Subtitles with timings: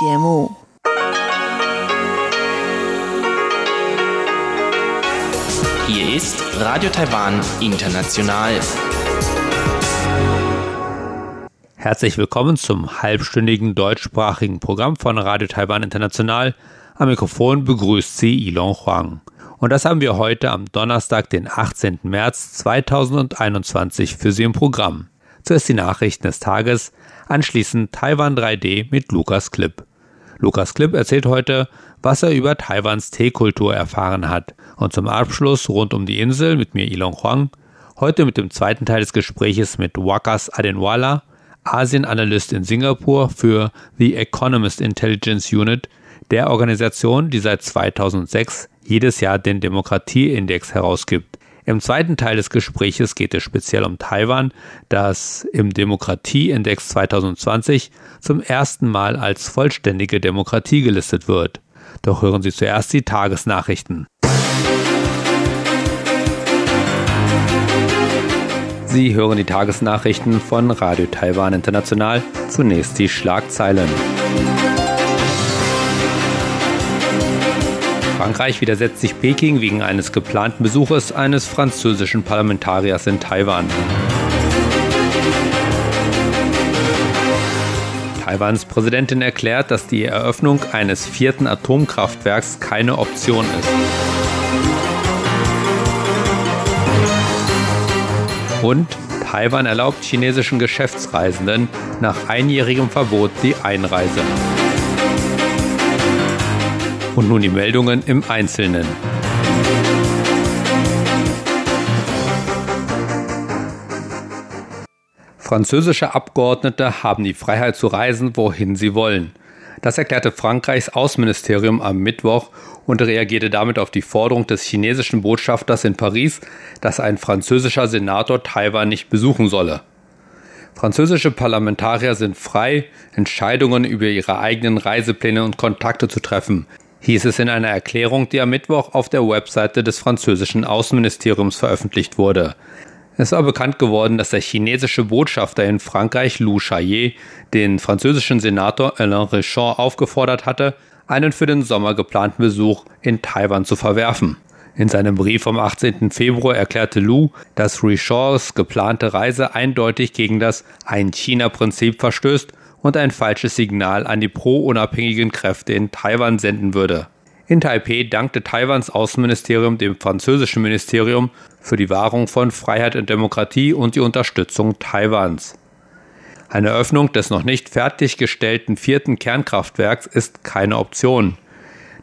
[0.00, 0.50] 节目。
[5.86, 8.58] Hier ist Radio Taiwan International.
[11.76, 16.54] Herzlich willkommen zum halbstündigen deutschsprachigen Programm von Radio Taiwan International.
[16.94, 19.20] Am Mikrofon begrüßt Sie Ilon Huang.
[19.58, 21.98] Und das haben wir heute am Donnerstag, den 18.
[22.04, 25.08] März 2021 für Sie im Programm.
[25.42, 26.92] Zuerst die Nachrichten des Tages,
[27.28, 29.84] anschließend Taiwan 3D mit Lukas Klipp.
[30.40, 31.68] Lukas Klipp erzählt heute,
[32.02, 34.54] was er über Taiwans Teekultur erfahren hat.
[34.76, 37.50] Und zum Abschluss rund um die Insel mit mir Ilon Huang,
[37.98, 41.22] heute mit dem zweiten Teil des Gespräches mit Wakas Adenwala,
[41.64, 45.88] Asienanalyst in Singapur für The Economist Intelligence Unit,
[46.30, 51.39] der Organisation, die seit 2006 jedes Jahr den Demokratieindex herausgibt.
[51.64, 54.52] Im zweiten Teil des Gespräches geht es speziell um Taiwan,
[54.88, 61.60] das im Demokratieindex 2020 zum ersten Mal als vollständige Demokratie gelistet wird.
[62.02, 64.06] Doch hören Sie zuerst die Tagesnachrichten.
[68.86, 72.22] Sie hören die Tagesnachrichten von Radio Taiwan International.
[72.48, 73.88] Zunächst die Schlagzeilen.
[78.20, 83.64] Frankreich widersetzt sich Peking wegen eines geplanten Besuches eines französischen Parlamentariers in Taiwan.
[88.22, 93.68] Taiwans Präsidentin erklärt, dass die Eröffnung eines vierten Atomkraftwerks keine Option ist.
[98.60, 98.86] Und
[99.30, 101.70] Taiwan erlaubt chinesischen Geschäftsreisenden
[102.02, 104.20] nach einjährigem Verbot die Einreise.
[107.20, 108.86] Und nun die Meldungen im Einzelnen.
[115.36, 119.32] Französische Abgeordnete haben die Freiheit zu reisen, wohin sie wollen.
[119.82, 122.48] Das erklärte Frankreichs Außenministerium am Mittwoch
[122.86, 126.40] und reagierte damit auf die Forderung des chinesischen Botschafters in Paris,
[126.80, 129.82] dass ein französischer Senator Taiwan nicht besuchen solle.
[130.74, 136.66] Französische Parlamentarier sind frei, Entscheidungen über ihre eigenen Reisepläne und Kontakte zu treffen,
[137.00, 142.18] hieß es in einer Erklärung, die am Mittwoch auf der Webseite des französischen Außenministeriums veröffentlicht
[142.18, 142.54] wurde.
[143.16, 147.14] Es war bekannt geworden, dass der chinesische Botschafter in Frankreich Lou Chaillet
[147.52, 150.74] den französischen Senator Alain Richard aufgefordert hatte,
[151.06, 154.36] einen für den Sommer geplanten Besuch in Taiwan zu verwerfen.
[154.76, 156.10] In seinem Brief vom 18.
[156.10, 162.52] Februar erklärte Lou, dass Richards geplante Reise eindeutig gegen das Ein-China-Prinzip verstößt
[162.82, 167.08] und ein falsches Signal an die pro-unabhängigen Kräfte in Taiwan senden würde.
[167.46, 171.30] In Taipeh dankte Taiwans Außenministerium dem französischen Ministerium
[171.60, 175.58] für die Wahrung von Freiheit und Demokratie und die Unterstützung Taiwans.
[176.48, 181.36] Eine Öffnung des noch nicht fertiggestellten vierten Kernkraftwerks ist keine Option.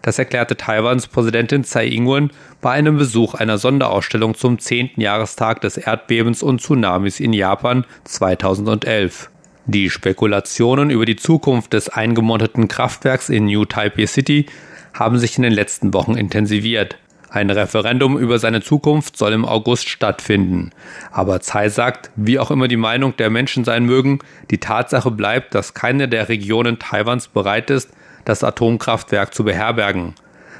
[0.01, 4.91] Das erklärte Taiwans Präsidentin Tsai Ing-wen bei einem Besuch einer Sonderausstellung zum 10.
[4.97, 9.29] Jahrestag des Erdbebens und Tsunamis in Japan 2011.
[9.69, 14.45] Die Spekulationen über die Zukunft des eingemonteten Kraftwerks in New Taipei City
[14.93, 16.95] haben sich in den letzten Wochen intensiviert.
[17.29, 20.71] Ein Referendum über seine Zukunft soll im August stattfinden.
[21.11, 24.19] Aber Tsai sagt, wie auch immer die Meinung der Menschen sein mögen,
[24.51, 27.89] die Tatsache bleibt, dass keine der Regionen Taiwans bereit ist,
[28.23, 30.15] das Atomkraftwerk zu beherbergen.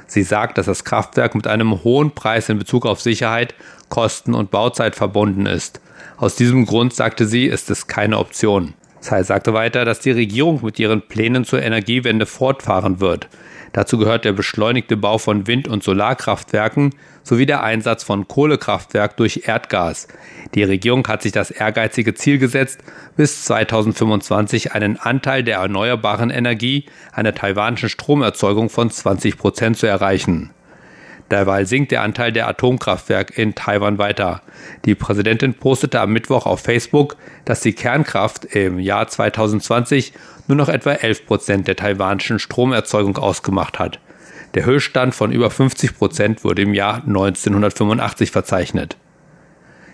[0.06, 3.54] Sie sagt, dass das Kraftwerk mit einem hohen Preis in Bezug auf Sicherheit,
[3.88, 5.80] Kosten und Bauzeit verbunden ist.
[6.18, 8.74] Aus diesem Grund, sagte sie, ist es keine Option.
[9.00, 13.28] Tsai sagte weiter, dass die Regierung mit ihren Plänen zur Energiewende fortfahren wird.
[13.72, 19.42] Dazu gehört der beschleunigte Bau von Wind- und Solarkraftwerken sowie der Einsatz von Kohlekraftwerk durch
[19.46, 20.08] Erdgas.
[20.54, 22.80] Die Regierung hat sich das ehrgeizige Ziel gesetzt,
[23.16, 29.86] bis 2025 einen Anteil der erneuerbaren Energie an der taiwanischen Stromerzeugung von 20 Prozent zu
[29.86, 30.50] erreichen.
[31.30, 34.42] Derweil sinkt der Anteil der Atomkraftwerke in Taiwan weiter.
[34.84, 40.14] Die Präsidentin postete am Mittwoch auf Facebook, dass die Kernkraft im Jahr 2020
[40.46, 44.00] nur noch etwa 11 Prozent der taiwanischen Stromerzeugung ausgemacht hat.
[44.54, 48.96] Der Höchststand von über 50 Prozent wurde im Jahr 1985 verzeichnet.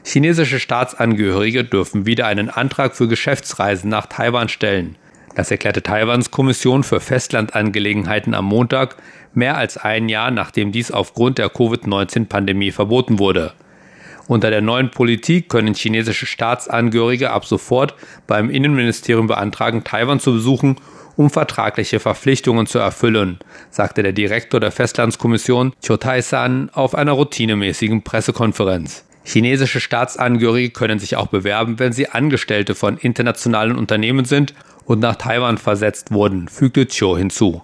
[0.04, 4.96] Chinesische Staatsangehörige dürfen wieder einen Antrag für Geschäftsreisen nach Taiwan stellen.
[5.34, 8.96] Das erklärte Taiwans Kommission für Festlandangelegenheiten am Montag,
[9.36, 13.52] mehr als ein Jahr nachdem dies aufgrund der Covid-19-Pandemie verboten wurde.
[14.26, 17.94] Unter der neuen Politik können chinesische Staatsangehörige ab sofort
[18.26, 20.76] beim Innenministerium beantragen, Taiwan zu besuchen,
[21.16, 23.38] um vertragliche Verpflichtungen zu erfüllen,
[23.70, 29.04] sagte der Direktor der Festlandskommission Chotai-san auf einer routinemäßigen Pressekonferenz.
[29.24, 34.54] Chinesische Staatsangehörige können sich auch bewerben, wenn sie Angestellte von internationalen Unternehmen sind
[34.84, 37.62] und nach Taiwan versetzt wurden, fügte Chiu hinzu.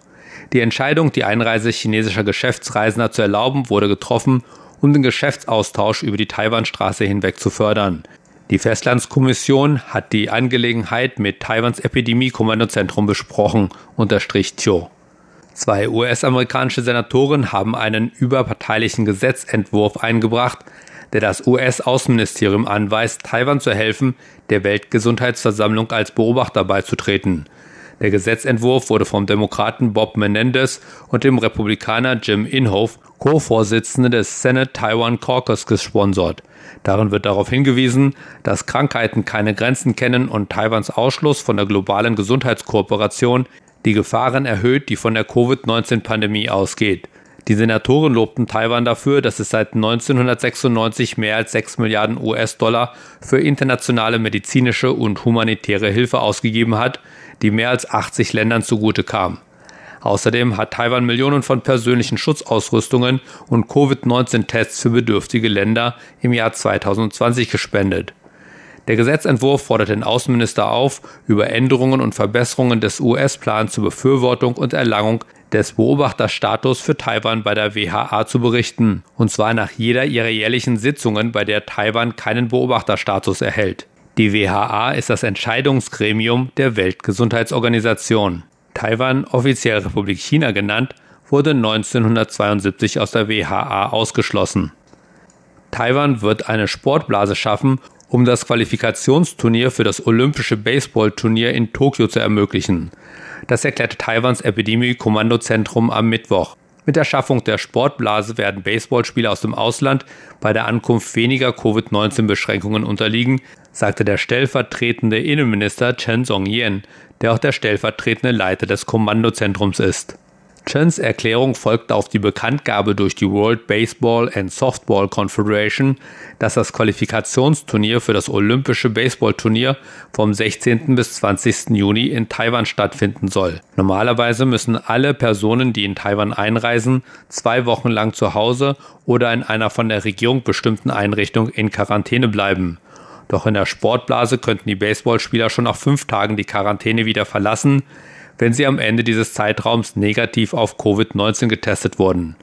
[0.52, 4.42] Die Entscheidung, die Einreise chinesischer Geschäftsreisender zu erlauben, wurde getroffen,
[4.80, 8.02] um den Geschäftsaustausch über die Taiwanstraße hinweg zu fördern.
[8.50, 14.90] Die Festlandskommission hat die Angelegenheit mit Taiwans Epidemie-Kommandozentrum besprochen, unterstrich Tio.
[15.54, 20.64] Zwei US-amerikanische Senatoren haben einen überparteilichen Gesetzentwurf eingebracht,
[21.12, 24.16] der das US-Außenministerium anweist, Taiwan zu helfen,
[24.48, 27.46] der Weltgesundheitsversammlung als Beobachter beizutreten.
[28.00, 34.72] Der Gesetzentwurf wurde vom Demokraten Bob Menendez und dem Republikaner Jim Inhofe, Co-Vorsitzende des Senate
[34.72, 36.42] Taiwan Caucus, gesponsert.
[36.82, 42.16] Darin wird darauf hingewiesen, dass Krankheiten keine Grenzen kennen und Taiwans Ausschluss von der globalen
[42.16, 43.46] Gesundheitskooperation
[43.84, 47.06] die Gefahren erhöht, die von der Covid-19-Pandemie ausgeht.
[47.48, 53.40] Die Senatoren lobten Taiwan dafür, dass es seit 1996 mehr als 6 Milliarden US-Dollar für
[53.40, 57.00] internationale medizinische und humanitäre Hilfe ausgegeben hat,
[57.42, 59.38] die mehr als 80 Ländern zugute kam.
[60.00, 67.50] Außerdem hat Taiwan Millionen von persönlichen Schutzausrüstungen und Covid-19-Tests für bedürftige Länder im Jahr 2020
[67.50, 68.14] gespendet.
[68.88, 74.72] Der Gesetzentwurf fordert den Außenminister auf, über Änderungen und Verbesserungen des US-Plans zur Befürwortung und
[74.72, 75.22] Erlangung
[75.52, 80.76] des Beobachterstatus für Taiwan bei der WHA zu berichten, und zwar nach jeder ihrer jährlichen
[80.76, 83.86] Sitzungen, bei der Taiwan keinen Beobachterstatus erhält.
[84.18, 88.42] Die WHA ist das Entscheidungsgremium der Weltgesundheitsorganisation.
[88.74, 90.94] Taiwan, offiziell Republik China genannt,
[91.28, 94.72] wurde 1972 aus der WHA ausgeschlossen.
[95.70, 102.18] Taiwan wird eine Sportblase schaffen, um das Qualifikationsturnier für das Olympische Baseballturnier in Tokio zu
[102.18, 102.90] ermöglichen.
[103.46, 106.56] Das erklärte Taiwans Epidemie-Kommandozentrum am Mittwoch.
[106.86, 110.04] Mit der Schaffung der Sportblase werden Baseballspieler aus dem Ausland
[110.40, 113.40] bei der Ankunft weniger Covid-19-Beschränkungen unterliegen,
[113.72, 116.82] sagte der stellvertretende Innenminister Chen Song-yen,
[117.20, 120.18] der auch der stellvertretende Leiter des Kommandozentrums ist.
[120.66, 125.96] Chens Erklärung folgte auf die Bekanntgabe durch die World Baseball and Softball Confederation,
[126.38, 129.76] dass das Qualifikationsturnier für das Olympische Baseballturnier
[130.12, 130.94] vom 16.
[130.94, 131.70] bis 20.
[131.70, 133.60] Juni in Taiwan stattfinden soll.
[133.76, 138.76] Normalerweise müssen alle Personen, die in Taiwan einreisen, zwei Wochen lang zu Hause
[139.06, 142.78] oder in einer von der Regierung bestimmten Einrichtung in Quarantäne bleiben.
[143.28, 147.84] Doch in der Sportblase könnten die Baseballspieler schon nach fünf Tagen die Quarantäne wieder verlassen,
[148.40, 152.36] wenn sie am Ende dieses Zeitraums negativ auf Covid-19 getestet wurden.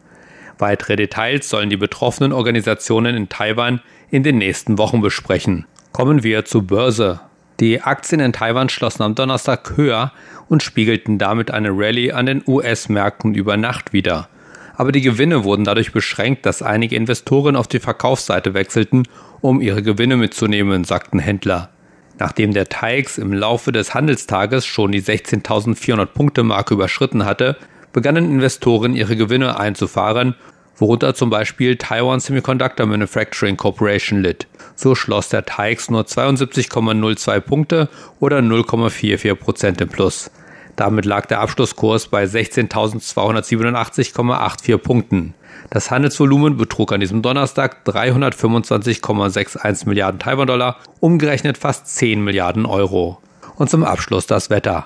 [0.60, 5.66] Weitere Details sollen die betroffenen Organisationen in Taiwan in den nächsten Wochen besprechen.
[5.94, 7.20] Kommen wir zur Börse.
[7.60, 10.14] Die Aktien in Taiwan schlossen am Donnerstag höher
[10.48, 14.30] und spiegelten damit eine Rallye an den US-Märkten über Nacht wieder.
[14.76, 19.04] Aber die Gewinne wurden dadurch beschränkt, dass einige Investoren auf die Verkaufsseite wechselten
[19.42, 21.72] um ihre Gewinne mitzunehmen, sagten Händler.
[22.20, 27.56] Nachdem der TAIX im Laufe des Handelstages schon die 16.400 Punkte Marke überschritten hatte,
[27.94, 30.34] begannen Investoren ihre Gewinne einzufahren,
[30.78, 34.48] worunter zum Beispiel Taiwan Semiconductor Manufacturing Corporation litt.
[34.76, 37.88] So schloss der TAIX nur 72,02 Punkte
[38.20, 40.30] oder 0,44 Prozent im Plus.
[40.76, 45.34] Damit lag der Abschlusskurs bei 16.287,84 Punkten.
[45.70, 53.20] Das Handelsvolumen betrug an diesem Donnerstag 325,61 Milliarden Taiwan-Dollar, umgerechnet fast 10 Milliarden Euro.
[53.56, 54.86] Und zum Abschluss das Wetter.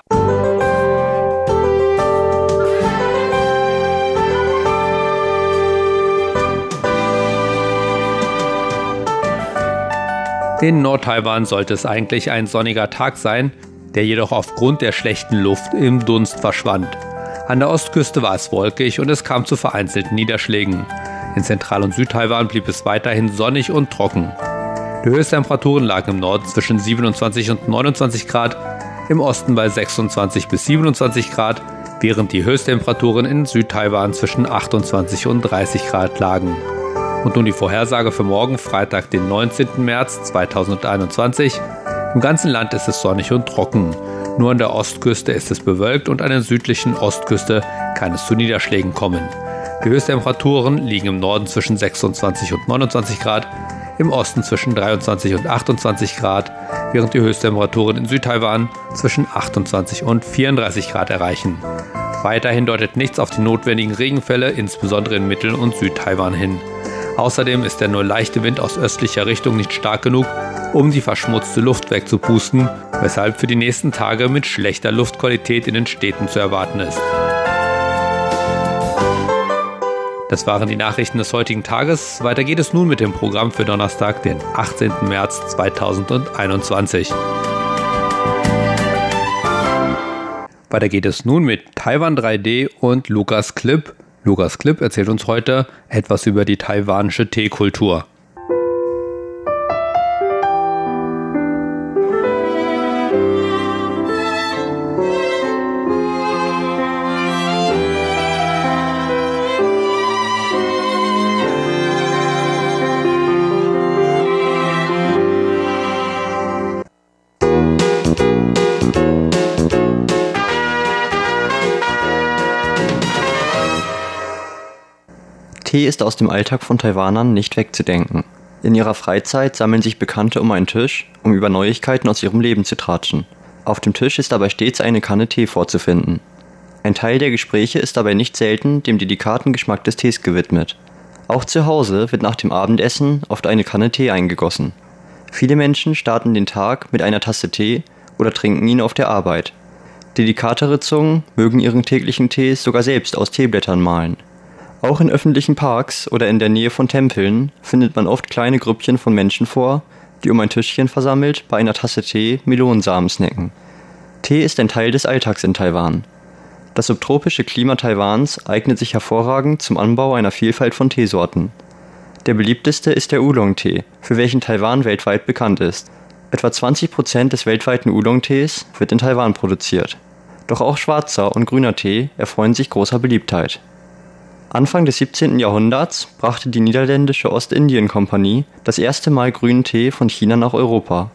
[10.62, 13.50] In Nordtaiwan sollte es eigentlich ein sonniger Tag sein,
[13.94, 16.86] der jedoch aufgrund der schlechten Luft im Dunst verschwand.
[17.52, 20.86] An der Ostküste war es wolkig und es kam zu vereinzelten Niederschlägen.
[21.36, 24.32] In Zentral- und Südtaiwan blieb es weiterhin sonnig und trocken.
[25.04, 28.56] Die Höchsttemperaturen lagen im Norden zwischen 27 und 29 Grad,
[29.10, 31.60] im Osten bei 26 bis 27 Grad,
[32.00, 36.56] während die Höchsttemperaturen in Südtaiwan zwischen 28 und 30 Grad lagen.
[37.22, 39.68] Und nun die Vorhersage für morgen, Freitag, den 19.
[39.76, 41.60] März 2021.
[42.14, 43.94] Im ganzen Land ist es sonnig und trocken.
[44.38, 47.62] Nur an der Ostküste ist es bewölkt und an der südlichen Ostküste
[47.94, 49.28] kann es zu Niederschlägen kommen.
[49.84, 53.46] Die Höchsttemperaturen liegen im Norden zwischen 26 und 29 Grad,
[53.98, 56.50] im Osten zwischen 23 und 28 Grad,
[56.92, 61.58] während die Höchsttemperaturen in Südtaiwan zwischen 28 und 34 Grad erreichen.
[62.22, 66.58] Weiterhin deutet nichts auf die notwendigen Regenfälle, insbesondere in Mittel- und Südtaiwan hin.
[67.16, 70.26] Außerdem ist der nur leichte Wind aus östlicher Richtung nicht stark genug,
[70.72, 72.68] um die verschmutzte Luft wegzupusten,
[73.00, 77.00] weshalb für die nächsten Tage mit schlechter Luftqualität in den Städten zu erwarten ist.
[80.30, 82.24] Das waren die Nachrichten des heutigen Tages.
[82.24, 84.90] Weiter geht es nun mit dem Programm für Donnerstag, den 18.
[85.06, 87.12] März 2021.
[90.70, 93.94] Weiter geht es nun mit Taiwan 3D und Lukas Clip.
[94.24, 98.06] Lukas Clip erzählt uns heute etwas über die taiwanische Teekultur.
[125.72, 128.24] Tee ist aus dem Alltag von Taiwanern nicht wegzudenken.
[128.62, 132.66] In ihrer Freizeit sammeln sich Bekannte um einen Tisch, um über Neuigkeiten aus ihrem Leben
[132.66, 133.24] zu tratschen.
[133.64, 136.20] Auf dem Tisch ist dabei stets eine Kanne Tee vorzufinden.
[136.82, 140.76] Ein Teil der Gespräche ist dabei nicht selten dem delikaten Geschmack des Tees gewidmet.
[141.26, 144.72] Auch zu Hause wird nach dem Abendessen oft eine Kanne Tee eingegossen.
[145.32, 147.82] Viele Menschen starten den Tag mit einer Tasse Tee
[148.18, 149.54] oder trinken ihn auf der Arbeit.
[150.18, 154.18] Delikatere Zungen mögen ihren täglichen Tee sogar selbst aus Teeblättern mahlen.
[154.82, 158.98] Auch in öffentlichen Parks oder in der Nähe von Tempeln findet man oft kleine Grüppchen
[158.98, 159.82] von Menschen vor,
[160.24, 163.52] die um ein Tischchen versammelt bei einer Tasse Tee Melonsamen snacken.
[164.22, 166.02] Tee ist ein Teil des Alltags in Taiwan.
[166.74, 171.52] Das subtropische Klima Taiwans eignet sich hervorragend zum Anbau einer Vielfalt von Teesorten.
[172.26, 175.92] Der beliebteste ist der Oolong-Tee, für welchen Taiwan weltweit bekannt ist.
[176.32, 179.96] Etwa 20 Prozent des weltweiten Oolong-Tees wird in Taiwan produziert.
[180.48, 183.60] Doch auch schwarzer und grüner Tee erfreuen sich großer Beliebtheit.
[184.54, 185.38] Anfang des 17.
[185.38, 191.10] Jahrhunderts brachte die niederländische Ostindien-Kompanie das erste Mal grünen Tee von China nach Europa.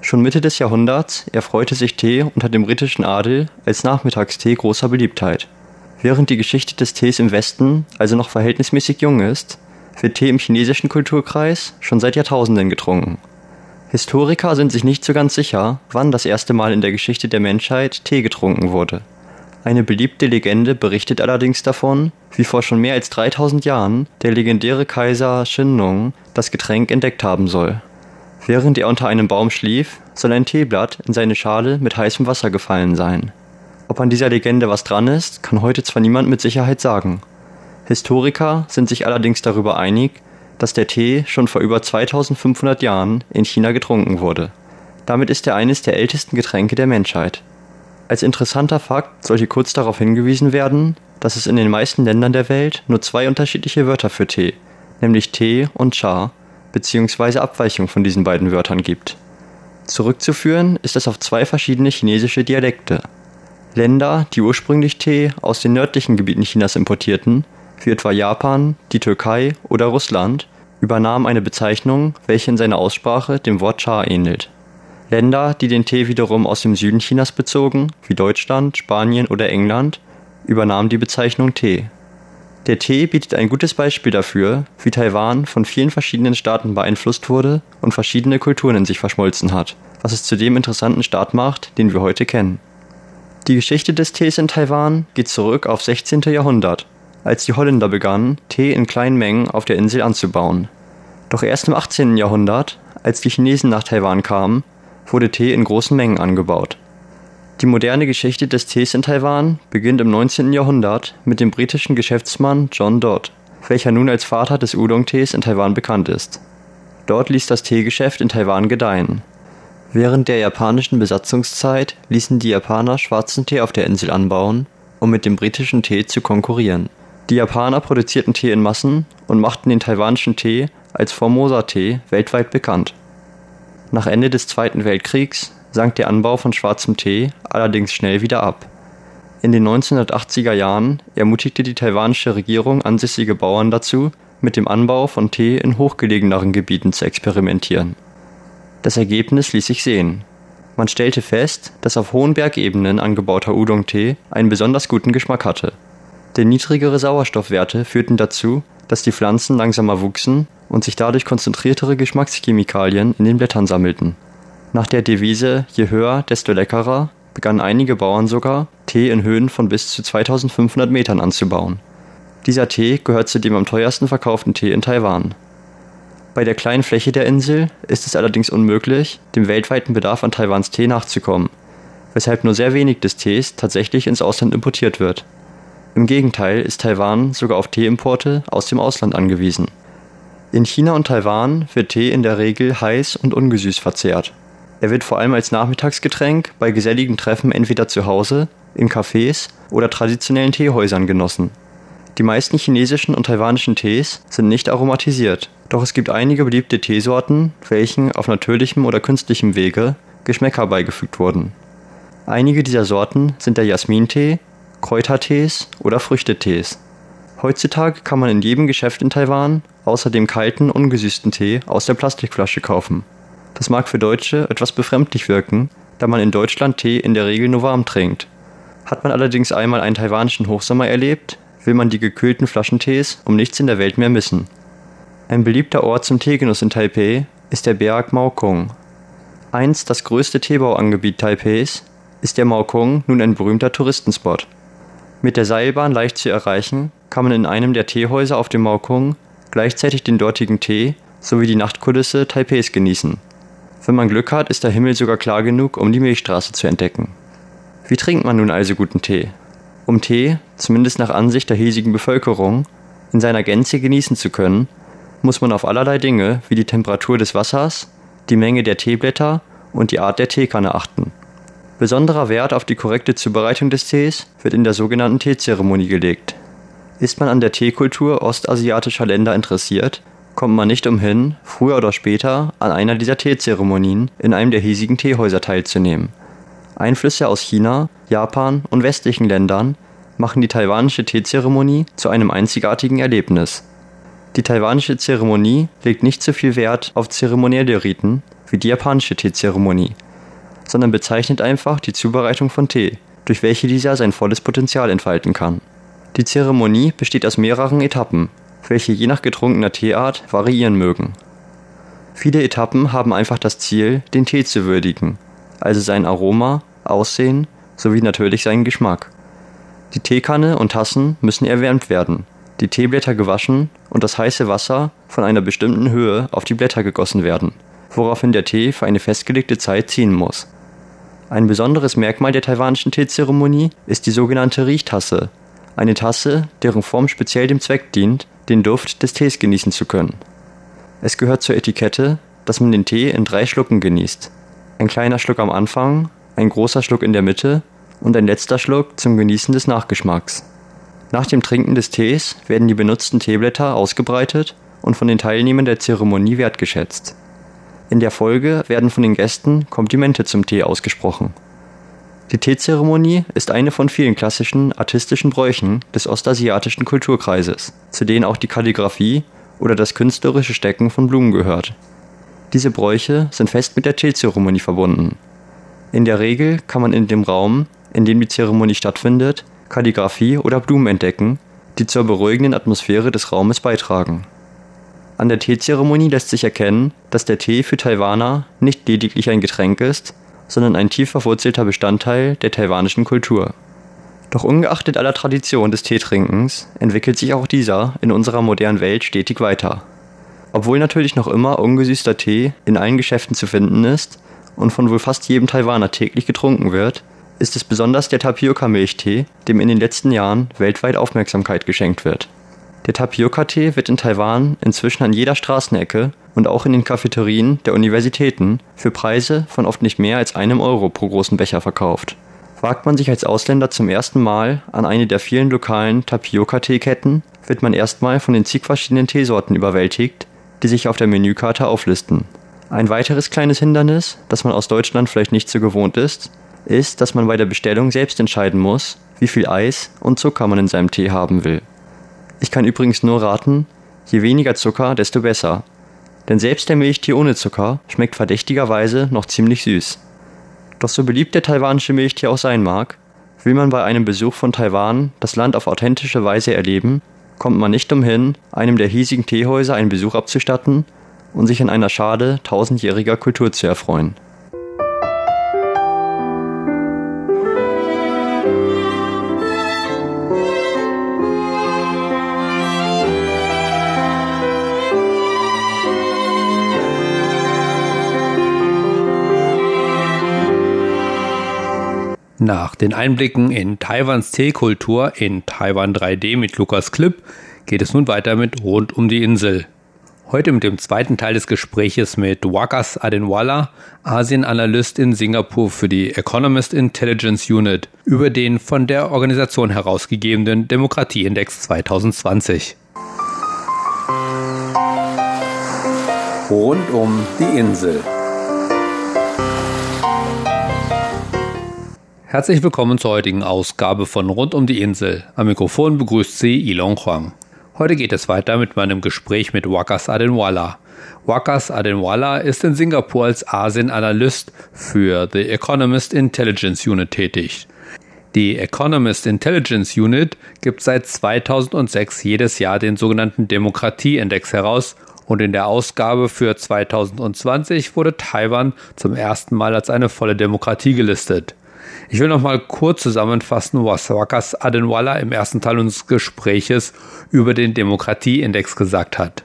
[0.00, 5.48] Schon Mitte des Jahrhunderts erfreute sich Tee unter dem britischen Adel als Nachmittagstee großer Beliebtheit.
[6.00, 9.58] Während die Geschichte des Tees im Westen also noch verhältnismäßig jung ist,
[10.00, 13.18] wird Tee im chinesischen Kulturkreis schon seit Jahrtausenden getrunken.
[13.90, 17.40] Historiker sind sich nicht so ganz sicher, wann das erste Mal in der Geschichte der
[17.40, 19.02] Menschheit Tee getrunken wurde.
[19.64, 24.86] Eine beliebte Legende berichtet allerdings davon, wie vor schon mehr als 3000 Jahren der legendäre
[24.86, 27.80] Kaiser Shinnung das Getränk entdeckt haben soll.
[28.46, 32.50] Während er unter einem Baum schlief, soll ein Teeblatt in seine Schale mit heißem Wasser
[32.50, 33.30] gefallen sein.
[33.86, 37.20] Ob an dieser Legende was dran ist, kann heute zwar niemand mit Sicherheit sagen.
[37.86, 40.22] Historiker sind sich allerdings darüber einig,
[40.58, 44.50] dass der Tee schon vor über 2500 Jahren in China getrunken wurde.
[45.06, 47.42] Damit ist er eines der ältesten Getränke der Menschheit.
[48.12, 52.50] Als interessanter Fakt sollte kurz darauf hingewiesen werden, dass es in den meisten Ländern der
[52.50, 54.52] Welt nur zwei unterschiedliche Wörter für Tee,
[55.00, 56.30] nämlich Tee und Cha,
[56.72, 59.16] beziehungsweise Abweichungen von diesen beiden Wörtern gibt.
[59.86, 63.00] Zurückzuführen ist es auf zwei verschiedene chinesische Dialekte.
[63.74, 67.46] Länder, die ursprünglich Tee aus den nördlichen Gebieten Chinas importierten,
[67.82, 70.48] wie etwa Japan, die Türkei oder Russland,
[70.82, 74.50] übernahmen eine Bezeichnung, welche in seiner Aussprache dem Wort Cha ähnelt.
[75.12, 80.00] Länder, die den Tee wiederum aus dem Süden Chinas bezogen, wie Deutschland, Spanien oder England,
[80.46, 81.84] übernahmen die Bezeichnung Tee.
[82.66, 87.60] Der Tee bietet ein gutes Beispiel dafür, wie Taiwan von vielen verschiedenen Staaten beeinflusst wurde
[87.82, 91.92] und verschiedene Kulturen in sich verschmolzen hat, was es zu dem interessanten Staat macht, den
[91.92, 92.58] wir heute kennen.
[93.48, 96.22] Die Geschichte des Tees in Taiwan geht zurück auf 16.
[96.22, 96.86] Jahrhundert,
[97.22, 100.68] als die Holländer begannen, Tee in kleinen Mengen auf der Insel anzubauen.
[101.28, 102.16] Doch erst im 18.
[102.16, 104.64] Jahrhundert, als die Chinesen nach Taiwan kamen,
[105.12, 106.76] wurde Tee in großen Mengen angebaut.
[107.60, 110.52] Die moderne Geschichte des Tees in Taiwan beginnt im 19.
[110.52, 113.30] Jahrhundert mit dem britischen Geschäftsmann John Dodd,
[113.68, 116.40] welcher nun als Vater des Oolong-Tees in Taiwan bekannt ist.
[117.06, 119.22] Dort ließ das Teegeschäft in Taiwan gedeihen.
[119.92, 124.66] Während der japanischen Besatzungszeit ließen die Japaner schwarzen Tee auf der Insel anbauen,
[124.98, 126.88] um mit dem britischen Tee zu konkurrieren.
[127.28, 132.94] Die Japaner produzierten Tee in Massen und machten den taiwanischen Tee als Formosa-Tee weltweit bekannt.
[133.94, 138.66] Nach Ende des Zweiten Weltkriegs sank der Anbau von schwarzem Tee allerdings schnell wieder ab.
[139.42, 145.30] In den 1980er Jahren ermutigte die taiwanische Regierung ansässige Bauern dazu, mit dem Anbau von
[145.30, 147.94] Tee in hochgelegeneren Gebieten zu experimentieren.
[148.80, 150.24] Das Ergebnis ließ sich sehen.
[150.76, 155.74] Man stellte fest, dass auf hohen Bergebenen angebauter Udong-Tee einen besonders guten Geschmack hatte.
[156.38, 163.14] Denn niedrigere Sauerstoffwerte führten dazu, dass die Pflanzen langsamer wuchsen und sich dadurch konzentriertere Geschmackschemikalien
[163.18, 164.16] in den Blättern sammelten.
[164.72, 169.68] Nach der Devise je höher, desto leckerer begannen einige Bauern sogar, Tee in Höhen von
[169.68, 171.78] bis zu 2500 Metern anzubauen.
[172.46, 175.34] Dieser Tee gehört zu dem am teuersten verkauften Tee in Taiwan.
[176.34, 180.70] Bei der kleinen Fläche der Insel ist es allerdings unmöglich, dem weltweiten Bedarf an Taiwans
[180.70, 181.50] Tee nachzukommen,
[182.14, 185.26] weshalb nur sehr wenig des Tees tatsächlich ins Ausland importiert wird.
[185.94, 189.66] Im Gegenteil ist Taiwan sogar auf Teeimporte aus dem Ausland angewiesen.
[190.52, 194.34] In China und Taiwan wird Tee in der Regel heiß und ungesüßt verzehrt.
[194.82, 199.88] Er wird vor allem als Nachmittagsgetränk bei geselligen Treffen entweder zu Hause in Cafés oder
[199.88, 201.50] traditionellen Teehäusern genossen.
[202.18, 207.54] Die meisten chinesischen und taiwanischen Tees sind nicht aromatisiert, doch es gibt einige beliebte Teesorten,
[207.70, 211.52] welchen auf natürlichem oder künstlichem Wege Geschmäcker beigefügt wurden.
[212.26, 214.38] Einige dieser Sorten sind der Jasmintee,
[214.82, 216.78] Kräutertees oder Früchtetees.
[217.42, 221.94] Heutzutage kann man in jedem Geschäft in Taiwan außer dem kalten, ungesüßten Tee aus der
[221.94, 223.02] Plastikflasche kaufen.
[223.54, 225.68] Das mag für Deutsche etwas befremdlich wirken,
[225.98, 228.28] da man in Deutschland Tee in der Regel nur warm trinkt.
[228.86, 233.58] Hat man allerdings einmal einen taiwanischen Hochsommer erlebt, will man die gekühlten Flaschentees um nichts
[233.58, 234.46] in der Welt mehr missen.
[235.28, 238.70] Ein beliebter Ort zum Teegenuss in Taipei ist der Berg Maokong.
[239.50, 241.84] Einst das größte Teebauangebiet Taipehs
[242.20, 244.46] ist der Maokong nun ein berühmter Touristenspot.
[245.24, 249.14] Mit der Seilbahn leicht zu erreichen, kann man in einem der Teehäuser auf dem Maokong
[249.52, 253.18] gleichzeitig den dortigen Tee sowie die Nachtkulisse Taipehs genießen.
[253.86, 257.12] Wenn man Glück hat, ist der Himmel sogar klar genug, um die Milchstraße zu entdecken.
[257.86, 259.28] Wie trinkt man nun also guten Tee?
[259.86, 262.66] Um Tee, zumindest nach Ansicht der hiesigen Bevölkerung,
[263.12, 264.66] in seiner Gänze genießen zu können,
[265.22, 267.88] muss man auf allerlei Dinge wie die Temperatur des Wassers,
[268.28, 269.40] die Menge der Teeblätter
[269.72, 271.12] und die Art der Teekanne achten.
[271.82, 276.36] Besonderer Wert auf die korrekte Zubereitung des Tees wird in der sogenannten Teezeremonie gelegt.
[277.00, 280.00] Ist man an der Teekultur ostasiatischer Länder interessiert,
[280.36, 284.96] kommt man nicht umhin, früher oder später an einer dieser Teezeremonien in einem der hiesigen
[284.96, 286.10] Teehäuser teilzunehmen.
[286.76, 289.74] Einflüsse aus China, Japan und westlichen Ländern
[290.18, 293.64] machen die taiwanische Teezeremonie zu einem einzigartigen Erlebnis.
[294.36, 299.96] Die taiwanische Zeremonie legt nicht so viel Wert auf zeremonielle Riten wie die japanische Teezeremonie,
[300.66, 305.60] sondern bezeichnet einfach die Zubereitung von Tee, durch welche dieser sein volles Potenzial entfalten kann.
[306.16, 308.28] Die Zeremonie besteht aus mehreren Etappen,
[308.68, 311.14] welche je nach getrunkener Teeart variieren mögen.
[312.14, 315.18] Viele Etappen haben einfach das Ziel, den Tee zu würdigen,
[315.60, 319.10] also sein Aroma, Aussehen sowie natürlich seinen Geschmack.
[319.94, 322.24] Die Teekanne und Tassen müssen erwärmt werden,
[322.60, 327.22] die Teeblätter gewaschen und das heiße Wasser von einer bestimmten Höhe auf die Blätter gegossen
[327.22, 327.52] werden,
[327.96, 330.48] woraufhin der Tee für eine festgelegte Zeit ziehen muss.
[331.30, 335.30] Ein besonderes Merkmal der taiwanischen Teezeremonie ist die sogenannte Riechtasse,
[335.76, 340.14] eine Tasse, deren Form speziell dem Zweck dient, den Duft des Tees genießen zu können.
[341.00, 344.30] Es gehört zur Etikette, dass man den Tee in drei Schlucken genießt.
[344.78, 347.62] Ein kleiner Schluck am Anfang, ein großer Schluck in der Mitte
[348.00, 350.44] und ein letzter Schluck zum Genießen des Nachgeschmacks.
[351.12, 355.78] Nach dem Trinken des Tees werden die benutzten Teeblätter ausgebreitet und von den Teilnehmern der
[355.78, 357.16] Zeremonie wertgeschätzt.
[357.90, 361.34] In der Folge werden von den Gästen Komplimente zum Tee ausgesprochen.
[362.32, 368.38] Die Teezeremonie ist eine von vielen klassischen artistischen Bräuchen des ostasiatischen Kulturkreises, zu denen auch
[368.38, 369.24] die Kalligraphie
[369.58, 371.74] oder das künstlerische Stecken von Blumen gehört.
[372.54, 375.16] Diese Bräuche sind fest mit der Teezeremonie verbunden.
[375.92, 380.60] In der Regel kann man in dem Raum, in dem die Zeremonie stattfindet, Kalligraphie oder
[380.60, 381.38] Blumen entdecken,
[381.78, 384.26] die zur beruhigenden Atmosphäre des Raumes beitragen.
[385.18, 389.80] An der Teezeremonie lässt sich erkennen, dass der Tee für Taiwaner nicht lediglich ein Getränk
[389.80, 390.14] ist,
[390.48, 393.54] sondern ein tief verwurzelter Bestandteil der taiwanischen Kultur.
[394.30, 399.40] Doch ungeachtet aller Tradition des Teetrinkens entwickelt sich auch dieser in unserer modernen Welt stetig
[399.40, 399.82] weiter.
[400.52, 404.18] Obwohl natürlich noch immer ungesüßter Tee in allen Geschäften zu finden ist
[404.56, 407.02] und von wohl fast jedem Taiwaner täglich getrunken wird,
[407.38, 412.28] ist es besonders der Tapioca-Milchtee, dem in den letzten Jahren weltweit Aufmerksamkeit geschenkt wird.
[412.86, 417.74] Der Tapioca-Tee wird in Taiwan inzwischen an jeder Straßenecke und auch in den Cafeterien der
[417.74, 422.16] Universitäten für Preise von oft nicht mehr als einem Euro pro großen Becher verkauft.
[422.60, 427.62] Wagt man sich als Ausländer zum ersten Mal an eine der vielen lokalen Tapioca-Teeketten, wird
[427.62, 430.26] man erstmal von den zig verschiedenen Teesorten überwältigt,
[430.62, 432.24] die sich auf der Menükarte auflisten.
[432.70, 436.30] Ein weiteres kleines Hindernis, das man aus Deutschland vielleicht nicht so gewohnt ist,
[436.64, 440.58] ist, dass man bei der Bestellung selbst entscheiden muss, wie viel Eis und Zucker man
[440.58, 441.62] in seinem Tee haben will.
[442.42, 443.66] Ich kann übrigens nur raten,
[444.10, 445.62] je weniger Zucker, desto besser.
[446.28, 450.00] Denn selbst der Milchtee ohne Zucker schmeckt verdächtigerweise noch ziemlich süß.
[450.80, 452.98] Doch so beliebt der taiwanische Milchtee auch sein mag,
[453.44, 457.00] will man bei einem Besuch von Taiwan das Land auf authentische Weise erleben,
[457.38, 460.84] kommt man nicht umhin, einem der hiesigen Teehäuser einen Besuch abzustatten
[461.34, 464.16] und sich an einer Schale tausendjähriger Kultur zu erfreuen.
[482.44, 487.22] Nach den Einblicken in Taiwans Teekultur in Taiwan 3D mit Lukas Klipp
[487.66, 489.66] geht es nun weiter mit Rund um die Insel.
[490.32, 493.70] Heute mit dem zweiten Teil des Gespräches mit Wakas Adenwala,
[494.02, 501.60] Asienanalyst in Singapur für die Economist Intelligence Unit, über den von der Organisation herausgegebenen Demokratieindex
[501.60, 502.76] 2020.
[506.50, 508.00] Rund um die Insel.
[512.32, 515.22] Herzlich willkommen zur heutigen Ausgabe von Rund um die Insel.
[515.36, 517.34] Am Mikrofon begrüßt Sie Ilon Huang.
[517.76, 520.78] Heute geht es weiter mit meinem Gespräch mit Wakas Adenwala.
[521.26, 527.68] Wakas Adenwala ist in Singapur als Asien-Analyst für The Economist Intelligence Unit tätig.
[528.34, 535.52] Die Economist Intelligence Unit gibt seit 2006 jedes Jahr den sogenannten Demokratieindex heraus und in
[535.52, 541.54] der Ausgabe für 2020 wurde Taiwan zum ersten Mal als eine volle Demokratie gelistet.
[542.08, 546.92] Ich will noch mal kurz zusammenfassen, was Wakas Adenwala im ersten Teil unseres Gespräches
[547.30, 549.44] über den Demokratieindex gesagt hat.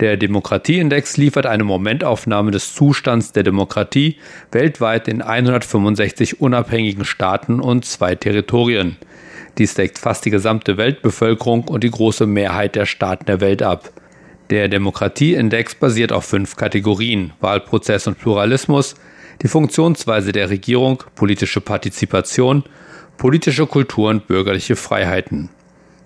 [0.00, 4.16] Der Demokratieindex liefert eine Momentaufnahme des Zustands der Demokratie
[4.50, 8.96] weltweit in 165 unabhängigen Staaten und zwei Territorien.
[9.56, 13.90] Dies deckt fast die gesamte Weltbevölkerung und die große Mehrheit der Staaten der Welt ab.
[14.50, 18.96] Der Demokratieindex basiert auf fünf Kategorien Wahlprozess und Pluralismus,
[19.42, 22.64] die Funktionsweise der Regierung, politische Partizipation,
[23.16, 25.50] politische Kultur und bürgerliche Freiheiten.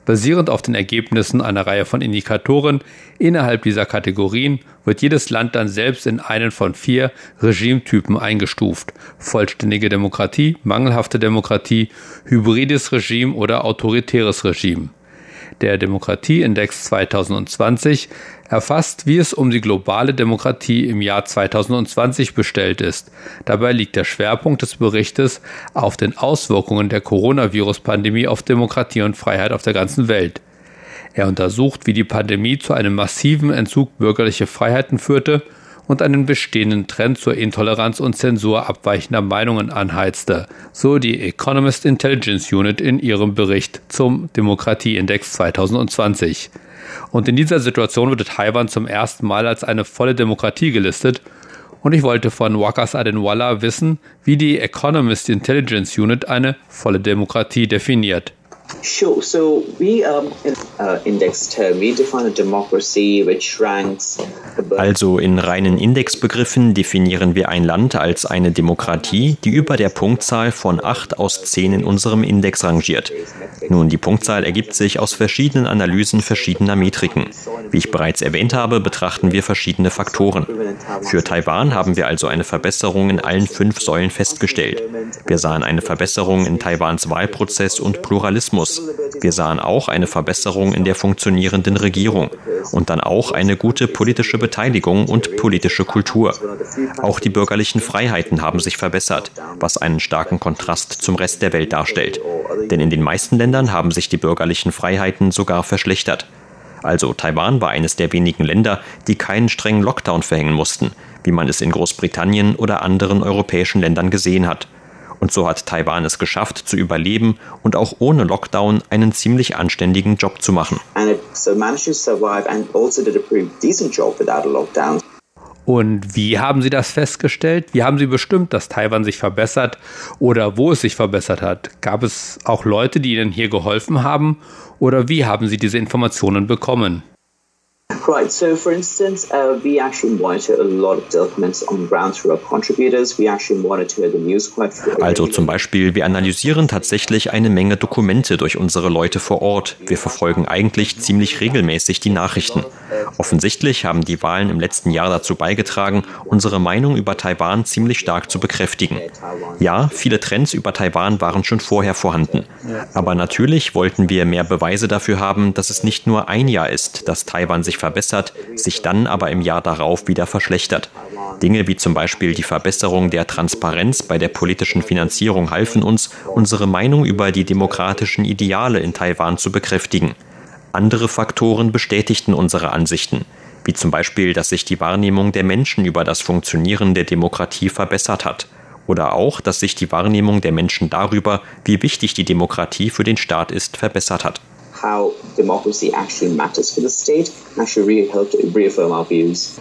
[0.09, 2.81] Basierend auf den Ergebnissen einer Reihe von Indikatoren
[3.19, 7.13] innerhalb dieser Kategorien wird jedes Land dann selbst in einen von vier
[7.43, 8.95] Regimetypen eingestuft.
[9.19, 11.91] Vollständige Demokratie, mangelhafte Demokratie,
[12.25, 14.89] hybrides Regime oder autoritäres Regime.
[15.61, 18.09] Der Demokratieindex 2020
[18.49, 23.11] erfasst, wie es um die globale Demokratie im Jahr 2020 bestellt ist.
[23.45, 25.41] Dabei liegt der Schwerpunkt des Berichtes
[25.75, 30.41] auf den Auswirkungen der Coronavirus-Pandemie auf Demokratie und Freiheit auf der ganzen Welt.
[31.13, 35.43] Er untersucht, wie die Pandemie zu einem massiven Entzug bürgerlicher Freiheiten führte
[35.89, 42.53] und einen bestehenden Trend zur Intoleranz und Zensur abweichender Meinungen anheizte, so die Economist Intelligence
[42.53, 46.51] Unit in ihrem Bericht zum Demokratieindex 2020.
[47.11, 51.23] Und in dieser Situation wurde Taiwan zum ersten Mal als eine volle Demokratie gelistet.
[51.81, 57.67] Und ich wollte von Wakas Adenwala wissen, wie die Economist Intelligence Unit eine volle Demokratie
[57.67, 58.33] definiert.
[58.83, 59.23] Sure.
[59.23, 64.19] So we um, in uh, index term we define a democracy which ranks.
[64.77, 70.53] Also in reinen Indexbegriffen definieren wir ein Land als eine Demokratie, die über der Punktzahl
[70.53, 73.13] von 8 aus 10 in unserem Index rangiert.
[73.69, 77.27] Nun, die Punktzahl ergibt sich aus verschiedenen Analysen verschiedener Metriken.
[77.71, 80.47] Wie ich bereits erwähnt habe, betrachten wir verschiedene Faktoren.
[81.03, 84.83] Für Taiwan haben wir also eine Verbesserung in allen fünf Säulen festgestellt.
[85.27, 88.83] Wir sahen eine Verbesserung in Taiwans Wahlprozess und Pluralismus Tourismus.
[89.21, 92.31] Wir sahen auch eine Verbesserung in der funktionierenden Regierung
[92.73, 96.35] und dann auch eine gute politische Beteiligung und politische Kultur.
[97.03, 101.73] Auch die bürgerlichen Freiheiten haben sich verbessert, was einen starken Kontrast zum Rest der Welt
[101.73, 102.21] darstellt.
[102.71, 106.27] Denn in den meisten Ländern haben sich die bürgerlichen Freiheiten sogar verschlechtert.
[106.83, 110.93] Also Taiwan war eines der wenigen Länder, die keinen strengen Lockdown verhängen mussten,
[111.25, 114.69] wie man es in Großbritannien oder anderen europäischen Ländern gesehen hat.
[115.21, 120.17] Und so hat Taiwan es geschafft, zu überleben und auch ohne Lockdown einen ziemlich anständigen
[120.17, 120.81] Job zu machen.
[120.95, 121.19] Also
[125.69, 127.75] und wie haben Sie das festgestellt?
[127.75, 129.77] Wie haben Sie bestimmt, dass Taiwan sich verbessert
[130.19, 131.83] oder wo es sich verbessert hat?
[131.83, 134.39] Gab es auch Leute, die Ihnen hier geholfen haben
[134.79, 137.03] oder wie haben Sie diese Informationen bekommen?
[138.07, 138.31] Right.
[138.31, 142.39] So, for instance, uh, we actually monitor a lot of developments on ground through our
[142.39, 143.19] contributors.
[143.19, 144.73] We actually monitor the news quite
[145.03, 149.77] Also zum Beispiel, wir analysieren tatsächlich eine Menge Dokumente durch unsere Leute vor Ort.
[149.87, 152.65] Wir verfolgen eigentlich ziemlich regelmäßig die Nachrichten.
[153.17, 158.31] Offensichtlich haben die Wahlen im letzten Jahr dazu beigetragen, unsere Meinung über Taiwan ziemlich stark
[158.31, 159.01] zu bekräftigen.
[159.61, 162.45] Ja, viele Trends über Taiwan waren schon vorher vorhanden.
[162.95, 167.09] Aber natürlich wollten wir mehr Beweise dafür haben, dass es nicht nur ein Jahr ist,
[167.09, 170.91] dass Taiwan sich verbessert sich dann aber im Jahr darauf wieder verschlechtert.
[171.43, 176.67] Dinge wie zum Beispiel die Verbesserung der Transparenz bei der politischen Finanzierung halfen uns, unsere
[176.67, 180.15] Meinung über die demokratischen Ideale in Taiwan zu bekräftigen.
[180.73, 183.25] Andere Faktoren bestätigten unsere Ansichten,
[183.65, 188.25] wie zum Beispiel, dass sich die Wahrnehmung der Menschen über das Funktionieren der Demokratie verbessert
[188.25, 188.49] hat
[188.87, 193.17] oder auch, dass sich die Wahrnehmung der Menschen darüber, wie wichtig die Demokratie für den
[193.17, 194.41] Staat ist, verbessert hat
[194.81, 199.59] how democracy actually matters for the state actually really helped reaffirm our views.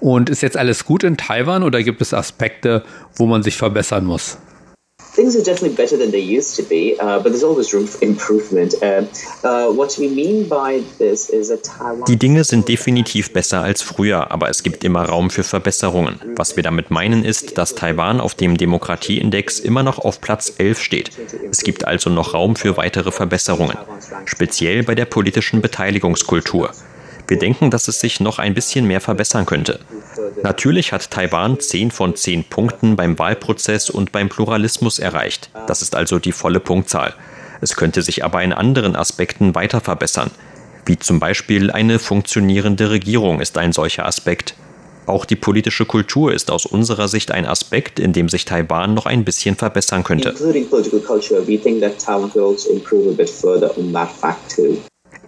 [0.00, 2.84] Und ist jetzt alles gut in Taiwan oder gibt es Aspekte,
[3.16, 4.38] wo man sich verbessern muss?
[5.16, 7.98] Things are definitely better than they used to be, uh, but there's always room for
[8.04, 8.74] improvement.
[8.82, 9.02] Uh,
[9.42, 12.04] uh, what we mean by this is that Taiwan.
[12.06, 16.20] Die Dinge sind definitiv besser als früher, aber es gibt immer Raum für Verbesserungen.
[16.36, 20.80] Was wir damit meinen ist, dass Taiwan auf dem Demokratieindex immer noch auf Platz 11
[20.80, 21.10] steht.
[21.50, 23.76] Es gibt also noch Raum für weitere Verbesserungen,
[24.26, 26.70] speziell bei der politischen Beteiligungskultur.
[27.28, 29.80] Wir denken, dass es sich noch ein bisschen mehr verbessern könnte.
[30.42, 35.50] Natürlich hat Taiwan 10 von 10 Punkten beim Wahlprozess und beim Pluralismus erreicht.
[35.66, 37.14] Das ist also die volle Punktzahl.
[37.60, 40.30] Es könnte sich aber in anderen Aspekten weiter verbessern.
[40.84, 44.54] Wie zum Beispiel eine funktionierende Regierung ist ein solcher Aspekt.
[45.06, 49.06] Auch die politische Kultur ist aus unserer Sicht ein Aspekt, in dem sich Taiwan noch
[49.06, 50.34] ein bisschen verbessern könnte.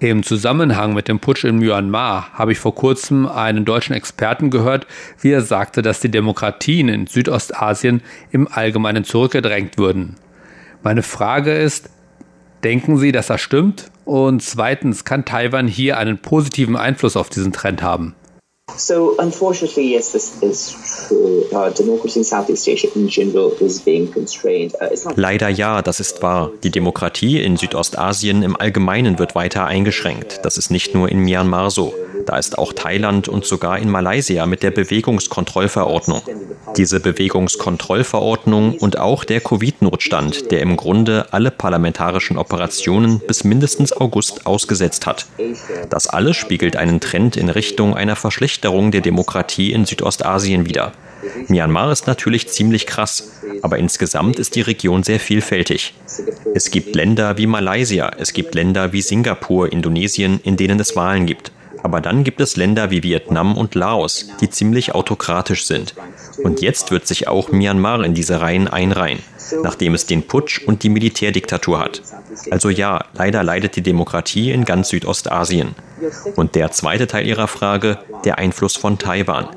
[0.01, 4.87] Im Zusammenhang mit dem Putsch in Myanmar habe ich vor kurzem einen deutschen Experten gehört,
[5.21, 10.15] wie er sagte, dass die Demokratien in Südostasien im Allgemeinen zurückgedrängt würden.
[10.85, 11.91] Meine Frage ist,
[12.63, 13.91] denken Sie, dass das stimmt?
[14.05, 18.15] Und zweitens, kann Taiwan hier einen positiven Einfluss auf diesen Trend haben?
[18.77, 20.77] So, unfortunately, yes, this is
[21.09, 21.45] true.
[21.53, 24.75] Uh, democracy in Southeast Asia in general is being constrained.
[24.81, 26.51] Uh, Leider ja, das ist wahr.
[26.63, 30.41] Die Demokratie in Südostasien im Allgemeinen wird weiter eingeschränkt.
[30.45, 31.95] Das ist nicht nur in Myanmar so.
[32.27, 36.21] Da ist auch Thailand und sogar in Malaysia mit der Bewegungskontrollverordnung.
[36.77, 44.47] Diese Bewegungskontrollverordnung und auch der Covid-Notstand, der im Grunde alle parlamentarischen Operationen bis mindestens August
[44.47, 45.27] ausgesetzt hat.
[45.89, 48.58] Das alles spiegelt einen Trend in Richtung einer Verschlechterung
[48.91, 50.93] der Demokratie in Südostasien wider.
[51.49, 55.95] Myanmar ist natürlich ziemlich krass, aber insgesamt ist die Region sehr vielfältig.
[56.55, 61.27] Es gibt Länder wie Malaysia, es gibt Länder wie Singapur, Indonesien, in denen es Wahlen
[61.27, 61.53] gibt.
[61.83, 65.95] Aber dann gibt es Länder wie Vietnam und Laos, die ziemlich autokratisch sind.
[66.43, 69.21] Und jetzt wird sich auch Myanmar in diese Reihen einreihen,
[69.63, 72.03] nachdem es den Putsch und die Militärdiktatur hat.
[72.51, 75.75] Also ja, leider leidet die Demokratie in ganz Südostasien.
[76.37, 79.49] Und der zweite Teil Ihrer Frage, der Einfluss von Taiwan.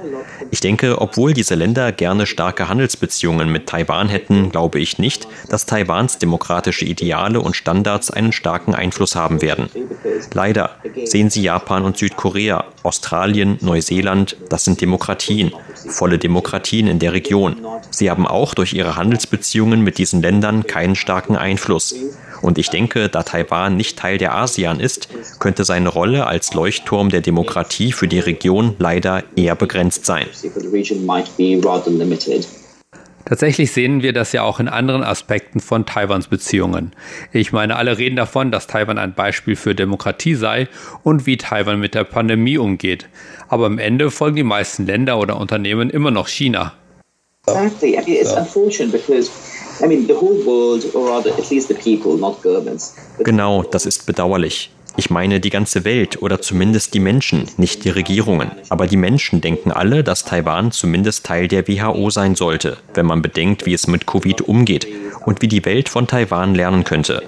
[0.50, 5.66] Ich denke, obwohl diese Länder gerne starke Handelsbeziehungen mit Taiwan hätten, glaube ich nicht, dass
[5.66, 9.70] Taiwans demokratische Ideale und Standards einen starken Einfluss haben werden.
[10.34, 10.72] Leider
[11.06, 15.52] sehen Sie Japan und Südkorea, Australien, Neuseeland, das sind Demokratien,
[15.88, 17.58] volle Demokratien in der Region.
[17.90, 21.96] Sie haben auch durch ihre Handelsbeziehungen mit diesen Ländern keinen starken Einfluss.
[22.42, 25.08] Und ich denke, da Taiwan nicht Teil der ASEAN ist,
[25.40, 30.26] könnte seine Rolle als Leuchtturm der Demokratie für die Region leider eher begrenzt sein.
[33.26, 36.92] Tatsächlich sehen wir das ja auch in anderen Aspekten von Taiwans Beziehungen.
[37.32, 40.68] Ich meine, alle reden davon, dass Taiwan ein Beispiel für Demokratie sei
[41.04, 43.08] und wie Taiwan mit der Pandemie umgeht.
[43.48, 46.74] Aber am Ende folgen die meisten Länder oder Unternehmen immer noch China.
[47.48, 47.94] Exactly.
[47.94, 49.32] I mean, it's unfortunate because,
[53.20, 54.72] Genau, das ist bedauerlich.
[54.98, 58.52] Ich meine die ganze Welt oder zumindest die Menschen, nicht die Regierungen.
[58.70, 63.22] Aber die Menschen denken alle, dass Taiwan zumindest Teil der WHO sein sollte, wenn man
[63.22, 64.88] bedenkt, wie es mit Covid umgeht
[65.26, 67.24] und wie die Welt von Taiwan lernen könnte.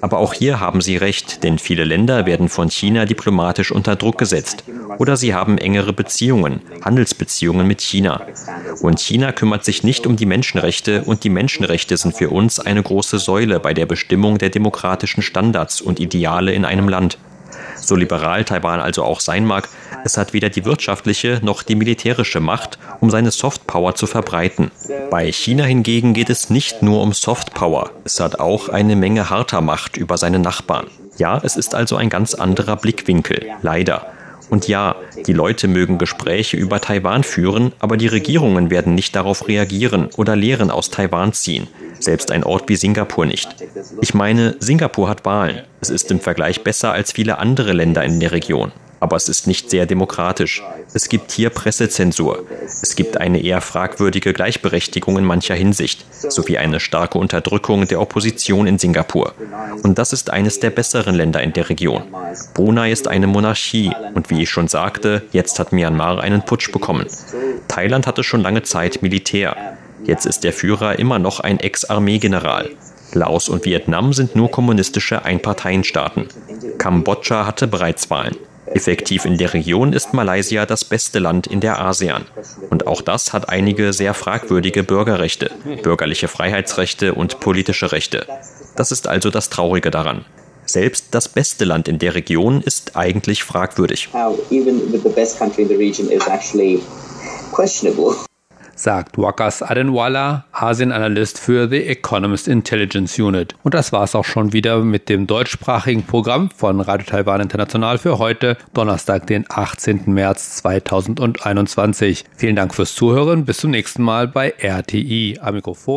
[0.00, 4.18] Aber auch hier haben Sie recht, denn viele Länder werden von China diplomatisch unter Druck
[4.18, 4.64] gesetzt.
[4.98, 8.26] Oder sie haben engere Beziehungen, Handelsbeziehungen mit China.
[8.80, 12.82] Und China kümmert sich nicht um die Menschenrechte und die Menschenrechte sind für uns eine
[12.82, 17.18] große Säule bei der Bestimmung der demokratischen Standards und Ideale in einem Land.
[17.80, 19.68] So liberal Taiwan also auch sein mag,
[20.04, 24.70] es hat weder die wirtschaftliche noch die militärische Macht, um seine Softpower zu verbreiten.
[25.10, 29.60] Bei China hingegen geht es nicht nur um Softpower, es hat auch eine Menge harter
[29.60, 30.86] Macht über seine Nachbarn.
[31.16, 34.06] Ja, es ist also ein ganz anderer Blickwinkel, leider.
[34.50, 39.48] Und ja, die Leute mögen Gespräche über Taiwan führen, aber die Regierungen werden nicht darauf
[39.48, 41.68] reagieren oder Lehren aus Taiwan ziehen.
[41.98, 43.48] Selbst ein Ort wie Singapur nicht.
[44.00, 45.62] Ich meine, Singapur hat Wahlen.
[45.80, 48.72] Es ist im Vergleich besser als viele andere Länder in der Region.
[49.00, 50.62] Aber es ist nicht sehr demokratisch.
[50.92, 52.44] Es gibt hier Pressezensur.
[52.66, 58.66] Es gibt eine eher fragwürdige Gleichberechtigung in mancher Hinsicht, sowie eine starke Unterdrückung der Opposition
[58.66, 59.34] in Singapur.
[59.82, 62.02] Und das ist eines der besseren Länder in der Region.
[62.52, 67.06] Brunei ist eine Monarchie und wie ich schon sagte, jetzt hat Myanmar einen Putsch bekommen.
[67.68, 69.56] Thailand hatte schon lange Zeit Militär.
[70.04, 72.70] Jetzt ist der Führer immer noch ein Ex-Armeegeneral.
[73.12, 76.28] Laos und Vietnam sind nur kommunistische Einparteienstaaten.
[76.78, 78.36] Kambodscha hatte bereits Wahlen.
[78.72, 82.24] Effektiv in der Region ist Malaysia das beste Land in der ASEAN.
[82.70, 85.50] Und auch das hat einige sehr fragwürdige Bürgerrechte,
[85.82, 88.26] bürgerliche Freiheitsrechte und politische Rechte.
[88.76, 90.24] Das ist also das Traurige daran.
[90.66, 94.10] Selbst das beste Land in der Region ist eigentlich fragwürdig.
[94.12, 94.38] How
[98.82, 103.54] sagt Wakas Adenwala, Asien-Analyst für The Economist Intelligence Unit.
[103.62, 108.18] Und das war's auch schon wieder mit dem deutschsprachigen Programm von Radio Taiwan International für
[108.18, 110.02] heute, Donnerstag, den 18.
[110.06, 112.24] März 2021.
[112.36, 113.44] Vielen Dank fürs Zuhören.
[113.44, 115.38] Bis zum nächsten Mal bei RTI.
[115.40, 115.80] Am Mikrofon